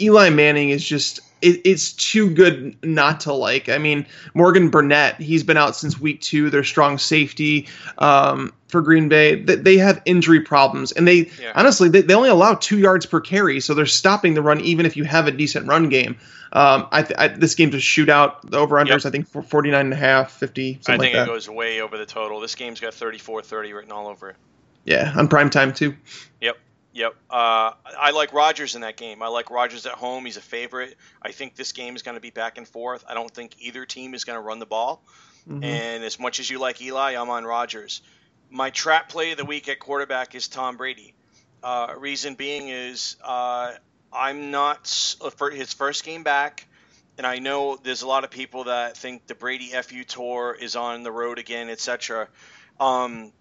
[0.00, 3.68] Eli Manning is just it, it's too good not to like.
[3.68, 4.04] I mean,
[4.34, 6.50] Morgan Burnett, he's been out since week two.
[6.50, 9.36] Their strong safety um, for Green Bay.
[9.36, 11.52] They, they have injury problems, and they yeah.
[11.54, 14.84] honestly they, they only allow two yards per carry, so they're stopping the run even
[14.84, 16.18] if you have a decent run game.
[16.52, 18.50] Um, I, th- I this game's a shootout.
[18.50, 19.06] The over unders, yep.
[19.06, 20.80] I think 49 and a half, 50.
[20.88, 22.40] I think like it goes way over the total.
[22.40, 24.36] This game's got 34-30 written all over it.
[24.84, 25.94] Yeah, on prime time too.
[26.40, 26.58] Yep.
[26.96, 27.14] Yep.
[27.28, 29.22] Uh, I like Rodgers in that game.
[29.22, 30.24] I like Rodgers at home.
[30.24, 30.96] He's a favorite.
[31.20, 33.04] I think this game is going to be back and forth.
[33.06, 35.02] I don't think either team is going to run the ball.
[35.46, 35.62] Mm-hmm.
[35.62, 38.00] And as much as you like Eli, I'm on Rodgers.
[38.48, 41.12] My trap play of the week at quarterback is Tom Brady.
[41.62, 43.72] Uh, reason being is uh,
[44.10, 44.86] I'm not
[45.36, 46.66] for his first game back,
[47.18, 50.76] and I know there's a lot of people that think the Brady FU tour is
[50.76, 52.28] on the road again, etc.
[52.80, 53.32] Um,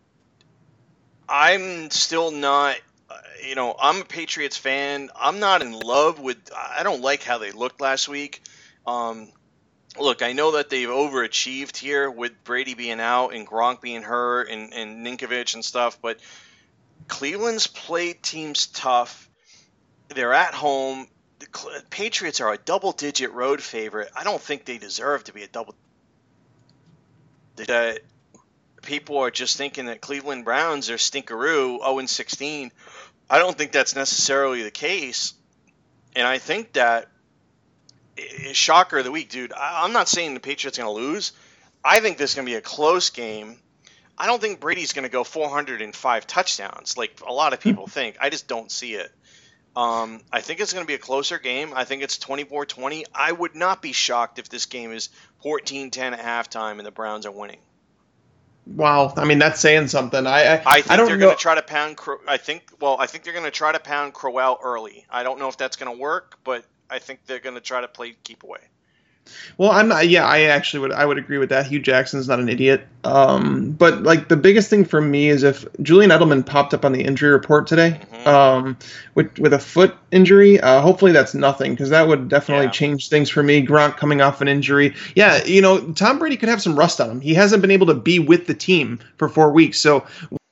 [1.30, 2.76] I'm still not
[3.48, 5.10] you know, I'm a Patriots fan.
[5.16, 6.38] I'm not in love with.
[6.56, 8.42] I don't like how they looked last week.
[8.86, 9.30] Um,
[10.00, 14.50] look, I know that they've overachieved here with Brady being out and Gronk being hurt
[14.50, 16.20] and, and Ninkovich and stuff, but
[17.08, 19.30] Cleveland's played teams tough.
[20.10, 21.08] They're at home.
[21.40, 24.10] The Patriots are a double digit road favorite.
[24.16, 25.76] I don't think they deserve to be a double.
[27.58, 28.00] That
[28.82, 32.72] people are just thinking that Cleveland Browns are stinkeroo, 0 and 16.
[33.30, 35.34] I don't think that's necessarily the case.
[36.16, 37.10] And I think that
[38.54, 39.54] shocker of the week, dude.
[39.54, 41.34] I'm not saying the Patriots are going to lose.
[41.84, 43.58] I think this is going to be a close game.
[44.18, 48.18] I don't think Brady's going to go 405 touchdowns like a lot of people think.
[48.22, 49.12] I just don't see it.
[49.76, 51.74] Um, I think it's going to be a closer game.
[51.76, 53.04] I think it's 24-20.
[53.14, 55.10] I would not be shocked if this game is
[55.44, 57.60] 14-10 at halftime and the Browns are winning.
[58.66, 60.28] Wow, I mean that's saying something.
[60.28, 61.98] I I, I think I don't they're going to try to pound.
[61.98, 62.64] Cro- I think.
[62.82, 65.06] Well, I think they're going to try to pound Crowell early.
[65.10, 67.82] I don't know if that's going to work, but I think they're going to try
[67.82, 68.62] to play keep away.
[69.58, 70.08] Well, I'm not.
[70.08, 70.92] Yeah, I actually would.
[70.92, 71.68] I would agree with that.
[71.68, 72.86] Hue Jackson's not an idiot.
[73.04, 76.92] Um, but like the biggest thing for me is if Julian Edelman popped up on
[76.92, 78.28] the injury report today, Mhm.
[78.28, 78.78] um,
[79.14, 80.60] with with a foot injury.
[80.60, 82.72] Uh, hopefully that's nothing because that would definitely Yeah.
[82.72, 83.66] change things for me.
[83.66, 84.94] Gronk coming off an injury.
[85.16, 87.22] Yeah, you know Tom Brady could have some rust on him.
[87.22, 90.04] He hasn't been able to be with the team for four weeks, so.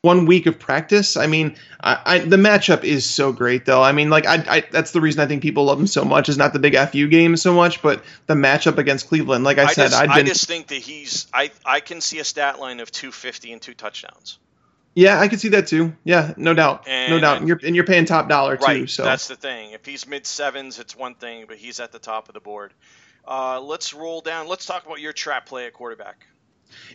[0.04, 1.16] One week of practice.
[1.16, 3.82] I mean, I, I the matchup is so great, though.
[3.82, 6.28] I mean, like, I, I that's the reason I think people love him so much.
[6.28, 9.46] Is not the big fu game so much, but the matchup against Cleveland.
[9.46, 11.28] Like I, I said, just, I'd I just think that he's.
[11.34, 14.39] I I can see a stat line of 250 and two touchdowns.
[14.94, 15.96] yeah, I could see that too.
[16.04, 17.38] Yeah, no doubt, no doubt.
[17.38, 18.82] And you're and you're paying top dollar Right.
[18.82, 18.88] too.
[18.88, 19.72] So That's the thing.
[19.72, 22.74] If he's mid sevens, it's one thing, but he's at the top of the board.
[23.26, 24.50] Uh, let's roll down.
[24.50, 26.28] Let's talk about your trap play at quarterback.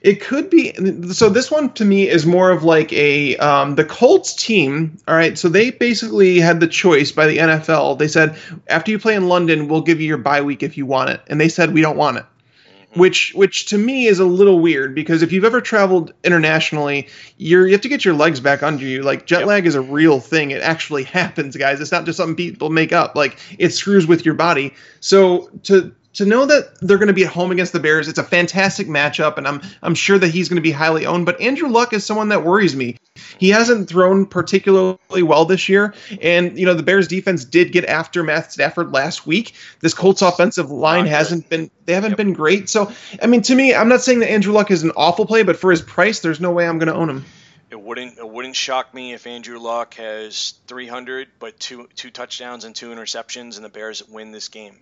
[0.02, 0.72] It could be.
[1.12, 4.96] So this one to me is more of like a um, the Colts team.
[5.08, 7.98] All right, so they basically had the choice by the NFL.
[7.98, 8.36] They said
[8.68, 11.20] after you play in London, we'll give you your bye week if you want it,
[11.26, 12.24] and they said we don't want it.
[12.24, 13.00] Mm-hmm.
[13.00, 17.66] Which, which to me is a little weird because if you've ever traveled internationally, you're
[17.66, 19.02] you have to get your legs back under you.
[19.02, 19.48] Like jet Yep.
[19.48, 21.80] lag is a real thing; it actually happens, guys.
[21.80, 23.16] It's not just something people make up.
[23.16, 24.74] Like it screws with your body.
[25.00, 28.18] So to to know that they're going to be at home against the Bears, it's
[28.18, 31.26] a fantastic matchup, and I'm I'm sure that he's going to be highly owned.
[31.26, 32.98] But Andrew Luck is someone that worries me.
[33.38, 37.84] He hasn't thrown particularly well this year, and you know the Bears defense did get
[37.84, 39.54] after Matt Stafford last week.
[39.80, 42.68] This Colts offensive line hasn't been they haven't been great.
[42.68, 45.44] So I mean, to me, I'm not saying that Andrew Luck is an awful play,
[45.44, 47.24] but for his price, there's no way I'm going to own him.
[47.70, 52.64] It wouldn't it wouldn't shock me if Andrew Luck has 300 but two two touchdowns
[52.64, 54.78] and two interceptions and the Bears win this game.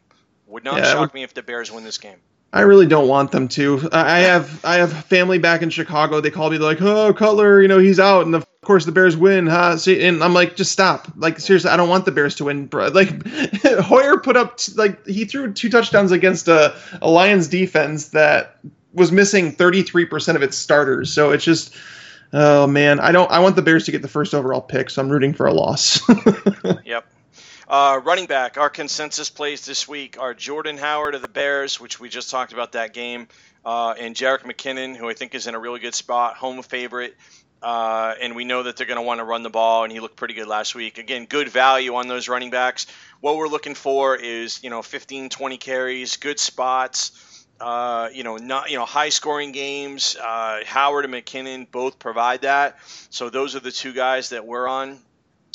[0.46, 2.18] Would not Yeah, shock me if the Bears win this game.
[2.52, 3.88] I really don't want them to.
[3.92, 6.20] I have I have family back in Chicago.
[6.20, 9.16] They call me like, "Oh, Cutler, you know he's out," and of course the Bears
[9.16, 9.46] win.
[9.46, 9.76] Huh?
[9.76, 11.08] See, and I'm like, just stop.
[11.16, 12.66] Like seriously, I don't want the Bears to win.
[12.66, 12.88] bro.
[12.88, 13.26] Like
[13.64, 18.58] Hoyer put up t- like he threw two touchdowns against a, a Lions defense that
[18.94, 21.12] was missing 33% of its starters.
[21.12, 21.74] So it's just.
[22.32, 23.30] Oh man, I don't.
[23.30, 25.52] I want the Bears to get the first overall pick, so I'm rooting for a
[25.52, 26.00] loss.
[26.84, 27.06] Yep.
[27.68, 31.98] Uh, running back, our consensus plays this week are Jordan Howard of the Bears, which
[31.98, 33.26] we just talked about that game,
[33.64, 37.16] uh, and Jerick McKinnon, who I think is in a really good spot, home favorite.
[37.60, 39.98] Uh, and we know that they're going to want to run the ball, and he
[39.98, 40.98] looked pretty good last week.
[40.98, 42.86] Again, good value on those running backs.
[43.20, 48.36] What we're looking for is, you know, 15, 20 carries, good spots, uh, you know,
[48.36, 50.14] not you know high scoring games.
[50.14, 52.78] Uh, Howard and McKinnon both provide that.
[53.10, 54.98] So those are the two guys that we're on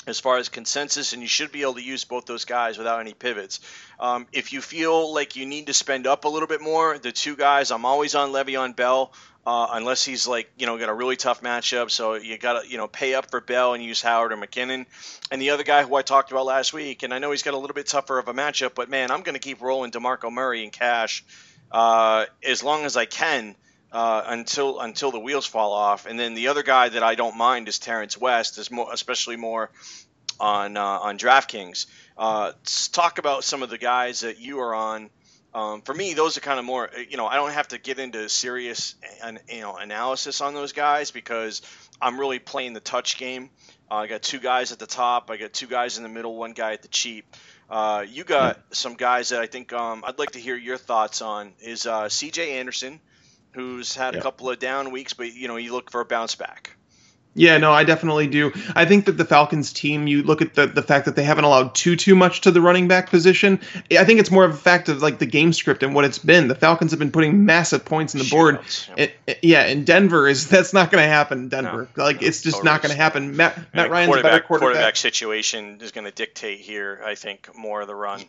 [0.08, 3.00] as far as consensus, and you should be able to use both those guys without
[3.00, 3.60] any pivots.
[4.00, 7.12] Um, if you feel like you need to spend up a little bit more, the
[7.12, 9.14] two guys I'm always on Le'Veon Bell.
[9.44, 12.70] Uh, unless he's like you know got a really tough matchup, so you got to
[12.70, 14.86] you know pay up for Bell and use Howard or McKinnon,
[15.32, 17.56] and the other guy who I talked about last week, and I know he's got
[17.56, 20.32] a little bit tougher of a matchup, but man, I'm going to keep rolling Demarco
[20.32, 21.24] Murray and cash
[21.72, 23.56] uh, as long as I can
[23.92, 26.06] uh, until until the wheels fall off.
[26.06, 29.36] And then the other guy that I don't mind is Terrance West, is more especially
[29.36, 29.70] more
[30.40, 31.86] on uh, on DraftKings.
[32.18, 32.52] Uh,
[32.92, 35.10] talk about some of the guys that you are on.
[35.54, 36.90] Um, for me, those are kind of more.
[37.10, 40.72] You know, I don't have to get into serious, an, you know, analysis on those
[40.72, 41.62] guys because
[42.02, 43.50] I'm really playing the touch game.
[43.90, 45.30] Uh, I got two guys at the top.
[45.30, 46.36] I got two guys in the middle.
[46.38, 47.26] One guy at the cheap.
[47.70, 51.22] Uh, you got some guys that I think um, I'd like to hear your thoughts
[51.22, 51.54] on.
[51.60, 52.60] Is uh, C.J.
[52.60, 53.00] Anderson,
[53.54, 56.36] who's had a couple of down weeks, but you know you look for a bounce
[56.36, 56.76] back.
[57.34, 58.52] Yeah, no, I definitely do.
[58.76, 61.46] I think that the Falcons team, you look at the the fact that they haven't
[61.46, 63.62] allowed too too much to the running back position.
[63.90, 66.18] I think it's more of a fact of like the game script and what it's
[66.18, 66.50] been.
[66.50, 68.60] The Falcons have been putting massive points in the board.
[68.90, 69.00] Yep.
[69.00, 71.40] It- it- yeah, and Denver is that's not going to happen.
[71.44, 72.70] in Denver, like no, it's just totally.
[72.70, 73.38] not going to happen.
[73.38, 74.96] Matt Matt Ryan's a better quarterback, quarterback.
[74.98, 77.02] situation is going to dictate here.
[77.06, 78.22] I think more of the run.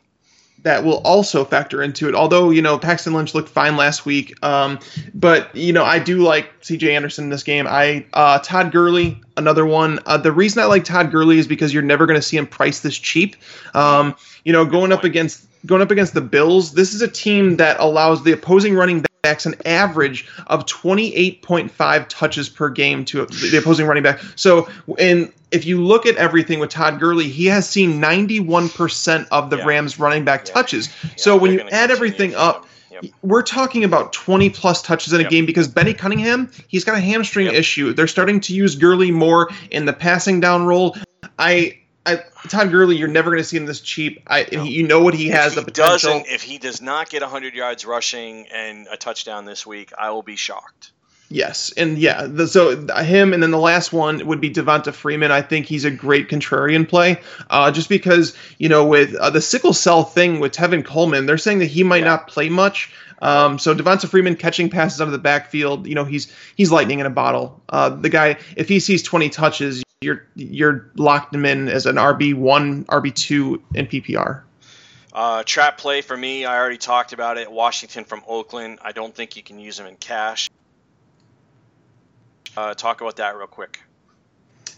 [0.63, 2.15] That will also factor into it.
[2.15, 4.79] Although you know Paxton Lynch looked fine last week, um,
[5.15, 6.95] but you know I do like C.J.
[6.95, 7.67] Anderson in this game.
[7.69, 9.99] I uh, Todd Gurley, another one.
[10.07, 12.47] Uh, the reason I like Todd Gurley is because you're never going to see him
[12.47, 13.37] priced this cheap.
[13.75, 17.57] Um, you know, going up against going up against the Bills, this is a team
[17.57, 23.57] that allows the opposing running backs an average of 28.5 touches per game to the
[23.57, 24.21] opposing running back.
[24.35, 29.49] So, and if you look at everything with Todd Gurley, he has seen 91% of
[29.49, 29.65] the Yeah.
[29.65, 30.55] Rams running back Yeah.
[30.55, 30.89] touches.
[31.05, 33.05] Yeah, so when you add everything up, Yep.
[33.23, 35.31] we're talking about 20 plus touches in a Yep.
[35.31, 37.55] game because Benny Cunningham, he's got a hamstring Yep.
[37.55, 37.93] issue.
[37.93, 40.97] They're starting to use Gurley more in the passing down role.
[41.39, 42.17] I I,
[42.49, 44.23] Todd Gurley, you're never going to see him this cheap.
[44.27, 44.65] I, no.
[44.65, 46.11] you know what he has if the potential.
[46.11, 50.11] Doesn't, if he does not get 100 yards rushing and a touchdown this week, I
[50.11, 50.91] will be shocked.
[51.29, 55.31] Yes, and yeah, the, so him, and then the last one would be Devonta Freeman.
[55.31, 59.41] I think he's a great contrarian play, uh, just because you know with uh, the
[59.41, 62.09] sickle cell thing with Tevin Coleman, they're saying that he might yeah.
[62.09, 62.93] not play much.
[63.23, 66.99] Um, so Devonta Freeman catching passes out of the backfield, you know, he's he's lightning
[66.99, 67.63] in a bottle.
[67.69, 71.97] Uh, the guy, if he sees 20 touches, you're you're locked him in as an
[71.97, 74.43] RB one, RB two in PPR.
[75.13, 77.51] Uh, trap play for me, I already talked about it.
[77.51, 78.79] Washington from Oakland.
[78.83, 80.51] I don't think you can use him in cash.
[82.57, 83.81] Uh, talk about that real quick.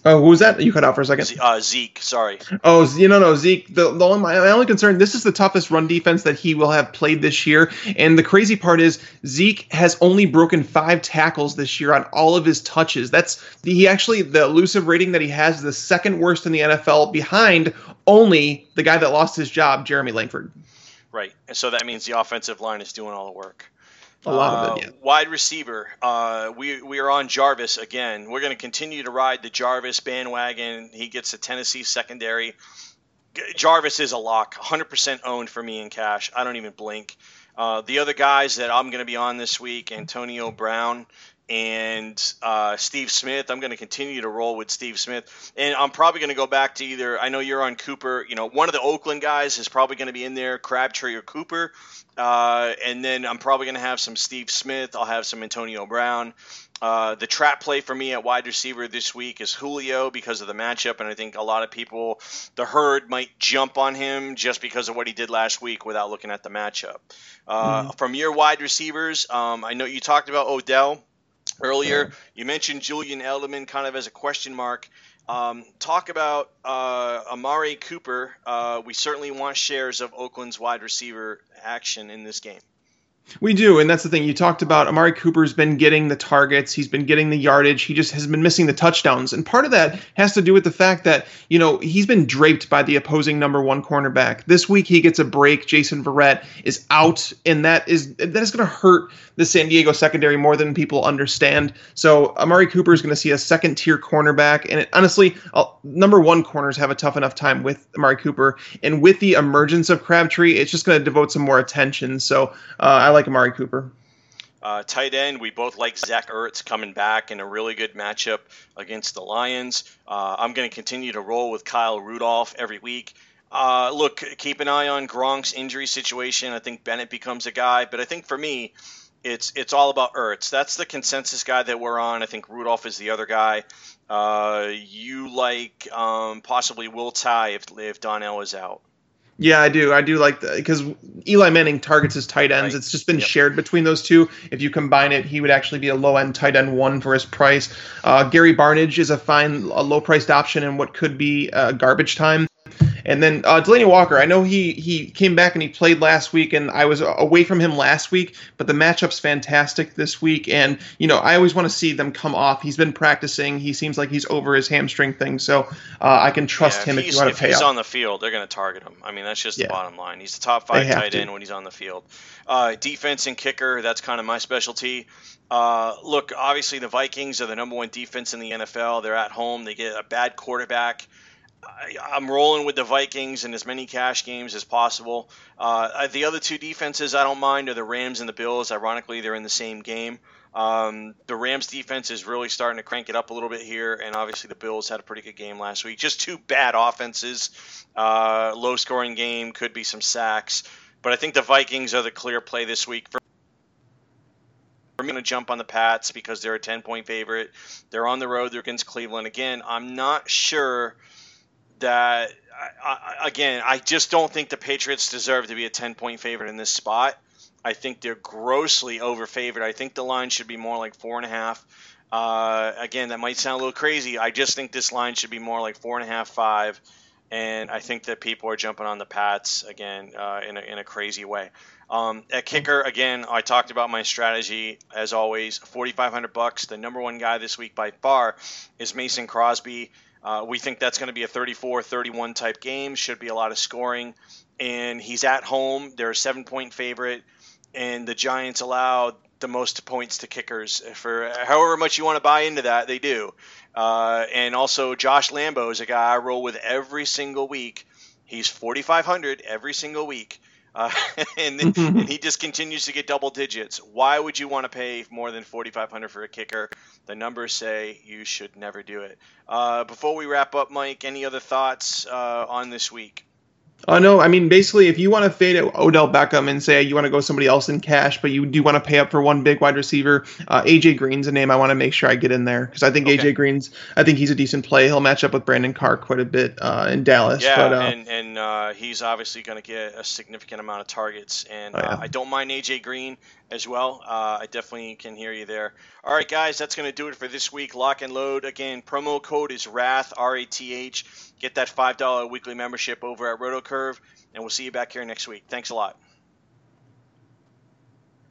[0.06, 0.60] Oh, who was that?
[0.60, 1.34] You cut out for a second.
[1.40, 2.38] Uh, Zeke, sorry.
[2.62, 3.74] Oh, you know, no, Zeke.
[3.74, 4.98] The, the only, my, my only concern.
[4.98, 8.22] This is the toughest run defense that he will have played this year, and the
[8.22, 12.60] crazy part is Zeke has only broken five tackles this year on all of his
[12.62, 13.10] touches.
[13.10, 16.60] That's he actually the elusive rating that he has is the second worst in the
[16.60, 17.72] NFL, behind
[18.06, 20.52] only the guy that lost his job, Jeremy Langford.
[21.12, 23.70] Right, and so that means the offensive line is doing all the work.
[24.26, 24.96] A lot of it, uh, yeah.
[25.02, 25.88] Wide receiver.
[26.00, 28.30] Uh, we we are on Jarvis again.
[28.30, 30.90] We're going to continue to ride the Jarvis bandwagon.
[30.92, 32.54] He gets a Tennessee secondary.
[33.56, 36.30] Jarvis is a lock, 100% owned for me in cash.
[36.36, 37.16] I don't even blink.
[37.56, 41.06] Uh, the other guys that I'm going to be on this week, Antonio Brown
[41.48, 43.50] and uh, Steve Smith.
[43.50, 46.46] I'm going to continue to roll with Steve Smith, and I'm probably going to go
[46.46, 47.18] back to either.
[47.20, 48.24] I know you're on Cooper.
[48.28, 51.14] You know, one of the Oakland guys is probably going to be in there, Crabtree
[51.14, 51.72] or Cooper,
[52.16, 54.96] uh, and then I'm probably going to have some Steve Smith.
[54.96, 56.32] I'll have some Antonio Brown.
[56.82, 60.48] Uh, the trap play for me at wide receiver this week is Julio because of
[60.48, 62.20] the matchup, and I think a lot of people,
[62.56, 66.10] the herd, might jump on him just because of what he did last week without
[66.10, 66.96] looking at the matchup.
[67.46, 67.90] Uh, mm-hmm.
[67.92, 71.02] From your wide receivers, um, I know you talked about Odell
[71.60, 72.12] earlier.
[72.34, 74.88] You mentioned Julian Edelman kind of as a question mark.
[75.28, 78.36] Um, talk about uh, Amari Cooper.
[78.44, 82.60] Uh, we certainly want shares of Oakland's wide receiver action in this game.
[83.40, 84.24] We do, and that's the thing.
[84.24, 87.94] You talked about Amari Cooper's been getting the targets, he's been getting the yardage, he
[87.94, 89.32] just has been missing the touchdowns.
[89.32, 92.26] And part of that has to do with the fact that, you know, he's been
[92.26, 94.44] draped by the opposing number one cornerback.
[94.44, 95.66] This week he gets a break.
[95.66, 100.36] Jason Verrett is out, and that is that is gonna hurt the San Diego secondary
[100.36, 101.72] more than people understand.
[101.94, 105.34] So Amari Cooper is gonna see a second tier cornerback, and it, honestly,
[105.82, 108.56] number one corners have a tough enough time with Amari Cooper.
[108.82, 112.20] And with the emergence of Crabtree, it's just gonna devote some more attention.
[112.20, 113.92] So uh, I like Amari Cooper.
[114.62, 118.38] Uh, tight end, we both like Zach Ertz coming back in a really good matchup
[118.76, 119.84] against the Lions.
[120.08, 123.12] Uh, I'm going to continue to roll with Kyle Rudolph every week.
[123.52, 126.52] Uh, look, keep an eye on Gronk's injury situation.
[126.52, 128.72] I think Bennett becomes a guy, but I think for me,
[129.22, 130.50] it's it's all about Ertz.
[130.50, 132.22] That's the consensus guy that we're on.
[132.22, 133.64] I think Rudolph is the other guy.
[134.08, 138.80] Uh, you like um, possibly Will Tye if if Donnell is out.
[139.38, 139.92] Yeah, I do.
[139.92, 140.84] I do like that because
[141.26, 142.74] Eli Manning targets his tight ends.
[142.74, 142.78] Right.
[142.78, 143.26] It's just been yep.
[143.26, 144.28] shared between those two.
[144.52, 147.14] If you combine it, he would actually be a low end tight end one for
[147.14, 147.74] his price.
[148.04, 151.72] Uh, Gary Barnidge is a fine, a low priced option in what could be uh,
[151.72, 152.46] garbage time.
[153.04, 156.32] And then uh, Delanie Walker, I know he he came back and he played last
[156.32, 160.48] week, and I was away from him last week, but the matchup's fantastic this week,
[160.48, 162.62] and you know I always want to see them come off.
[162.62, 163.58] He's been practicing.
[163.58, 165.62] He seems like he's over his hamstring thing, so
[166.00, 167.28] uh, I can trust yeah, him if to pay.
[167.28, 168.94] If he's on the field, they're going to target him.
[169.02, 169.66] I mean, that's just yeah.
[169.66, 170.20] the bottom line.
[170.20, 172.04] He's the top five tight end when he's on the field.
[172.46, 175.06] Uh, defense and kicker, that's kind of my specialty.
[175.50, 179.02] Uh, look, obviously the Vikings are the number one defense in the NFL.
[179.02, 179.64] They're at home.
[179.64, 181.06] They get a bad quarterback.
[181.66, 185.30] I, am rolling with the Vikings in as many cash games as possible.
[185.58, 188.70] Uh, the other two defenses I don't mind are the Rams and the Bills.
[188.72, 190.18] Ironically, they're in the same game.
[190.54, 193.94] Um, the Rams defense is really starting to crank it up a little bit here,
[193.94, 195.98] and obviously the Bills had a pretty good game last week.
[195.98, 197.50] Just two bad offenses,
[197.96, 200.62] uh, low scoring game, could be some sacks,
[201.02, 203.08] but I think the Vikings are the clear play this week.
[203.10, 203.18] For
[204.96, 207.50] I'm going to jump on the Pats because they're a 10 point favorite.
[207.90, 208.52] They're on the road.
[208.52, 209.26] They're against Cleveland.
[209.26, 210.94] Again, I'm not sure
[211.80, 212.32] that
[212.84, 216.20] I, I, again, I just don't think the Patriots deserve to be a 10 point
[216.20, 217.18] favorite in this spot.
[217.64, 219.62] I think they're grossly overfavored.
[219.62, 221.64] I think the line should be more like four and a half.
[222.12, 224.18] Uh, again, that might sound a little crazy.
[224.18, 226.80] I just think this line should be more like four and a half, five.
[227.30, 230.78] And I think that people are jumping on the Pats again uh, in, a, in
[230.78, 231.50] a crazy way.
[231.90, 235.58] Um, at kicker, again, I talked about my strategy as always.
[235.58, 236.66] Forty five hundred bucks.
[236.66, 238.36] The number one guy this week by far
[238.78, 239.90] is Mason Crosby.
[240.24, 243.34] Uh, we think that's going to be a 34 31 type game, should be a
[243.34, 244.14] lot of scoring.
[244.58, 245.92] And he's at home.
[245.96, 247.22] They're a seven point favorite.
[247.74, 252.22] And the Giants allowed the most points to kickers for however much you want to
[252.22, 252.86] buy into that.
[252.86, 253.34] They do.
[253.74, 257.86] Uh, and also, Josh Lambo is a guy I roll with every single week.
[258.24, 260.40] He's 4,500 every single week.
[260.74, 260.90] Uh,
[261.38, 263.78] and, and he just continues to get double digits.
[263.78, 266.70] Why would you want to pay more than 4,500 for a kicker?
[267.06, 269.18] The numbers say you should never do it.
[269.48, 273.24] Uh, before we wrap up, Mike, any other thoughts uh, on this week?
[273.86, 276.94] Oh no, I mean basically, if you want to fade Odell Beckham and say you
[276.94, 279.20] want to go somebody else in cash, but you do want to pay up for
[279.20, 282.14] one big wide receiver, uh, AJ Green's a name I want to make sure I
[282.14, 283.18] get in there because I think okay.
[283.18, 284.86] AJ Green's, I think he's a decent play.
[284.86, 287.42] He'll match up with Brandon Carr quite a bit uh, in Dallas.
[287.42, 290.86] Yeah, but, uh, and and uh, he's obviously going to get a significant amount of
[290.86, 291.88] targets, and oh, yeah.
[291.88, 293.18] Uh, I don't mind AJ Green
[293.50, 294.02] as well.
[294.04, 295.74] Uh, I definitely can hear you there.
[296.02, 297.74] All right, guys, that's going to do it for this week.
[297.74, 298.82] Lock and load again.
[298.82, 301.04] Promo code is Rath R A T H.
[301.38, 303.98] Get that five dollar weekly membership over at RotoCurve
[304.34, 305.44] and we'll see you back here next week.
[305.48, 305.96] Thanks a lot.